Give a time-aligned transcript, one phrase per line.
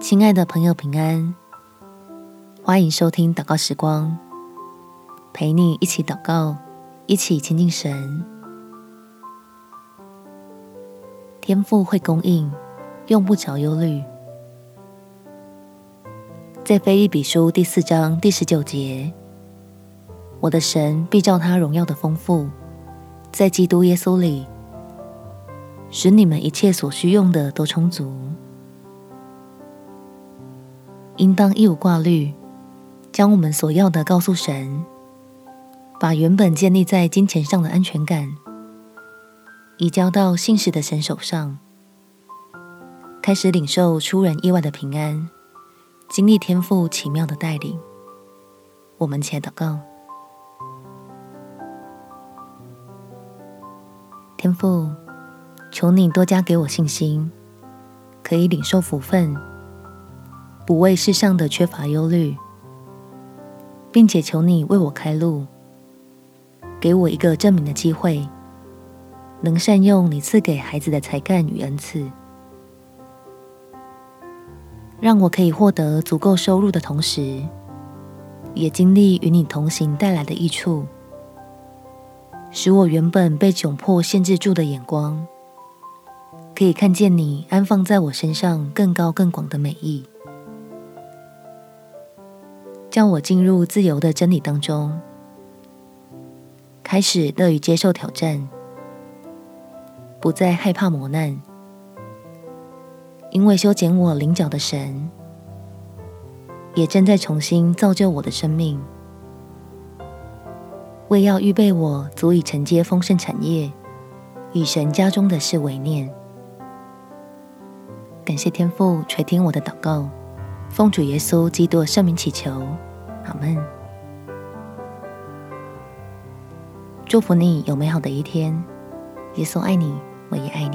[0.00, 1.34] 亲爱的朋友，平安！
[2.62, 4.16] 欢迎收听祷告时光，
[5.34, 6.56] 陪你一起祷告，
[7.04, 8.24] 一起亲近神。
[11.42, 12.50] 天父会供应，
[13.08, 14.02] 用不着忧虑。
[16.64, 19.12] 在腓立比书第四章第十九节，
[20.40, 22.48] 我的神必照他荣耀的丰富，
[23.30, 24.46] 在基督耶稣里，
[25.90, 28.29] 使你们一切所需用的都充足。
[31.20, 32.32] 应当一无挂虑，
[33.12, 34.82] 将我们所要的告诉神，
[36.00, 38.34] 把原本建立在金钱上的安全感，
[39.76, 41.58] 移交到信实的神手上，
[43.22, 45.28] 开始领受出人意外的平安，
[46.08, 47.78] 经历天父奇妙的带领。
[48.96, 49.78] 我们且祷告：
[54.38, 54.88] 天父，
[55.70, 57.30] 求你多加给我信心，
[58.22, 59.49] 可以领受福分。
[60.70, 62.36] 不为世上的缺乏忧虑，
[63.90, 65.44] 并且求你为我开路，
[66.80, 68.24] 给我一个证明的机会，
[69.40, 72.08] 能善用你赐给孩子的才干与恩赐，
[75.00, 77.42] 让我可以获得足够收入的同时，
[78.54, 80.86] 也经历与你同行带来的益处，
[82.52, 85.26] 使我原本被窘迫限制住的眼光，
[86.54, 90.04] 可以看见你安放在我身上更高更广的美意。
[92.90, 95.00] 叫我进入自由的真理当中，
[96.82, 98.48] 开始乐于接受挑战，
[100.20, 101.40] 不再害怕磨难，
[103.30, 105.08] 因为修剪我棱角的神，
[106.74, 108.82] 也正在重新造就我的生命，
[111.06, 113.70] 为要预备我足以承接丰盛产业，
[114.52, 116.12] 以神家中的事为念。
[118.24, 120.10] 感谢天父垂听我的祷告。
[120.70, 122.52] 奉主耶稣基督圣名祈求，
[123.26, 123.58] 阿门。
[127.06, 128.56] 祝福你有美好的一天。
[129.34, 129.92] 耶稣爱你，
[130.28, 130.69] 我也爱你。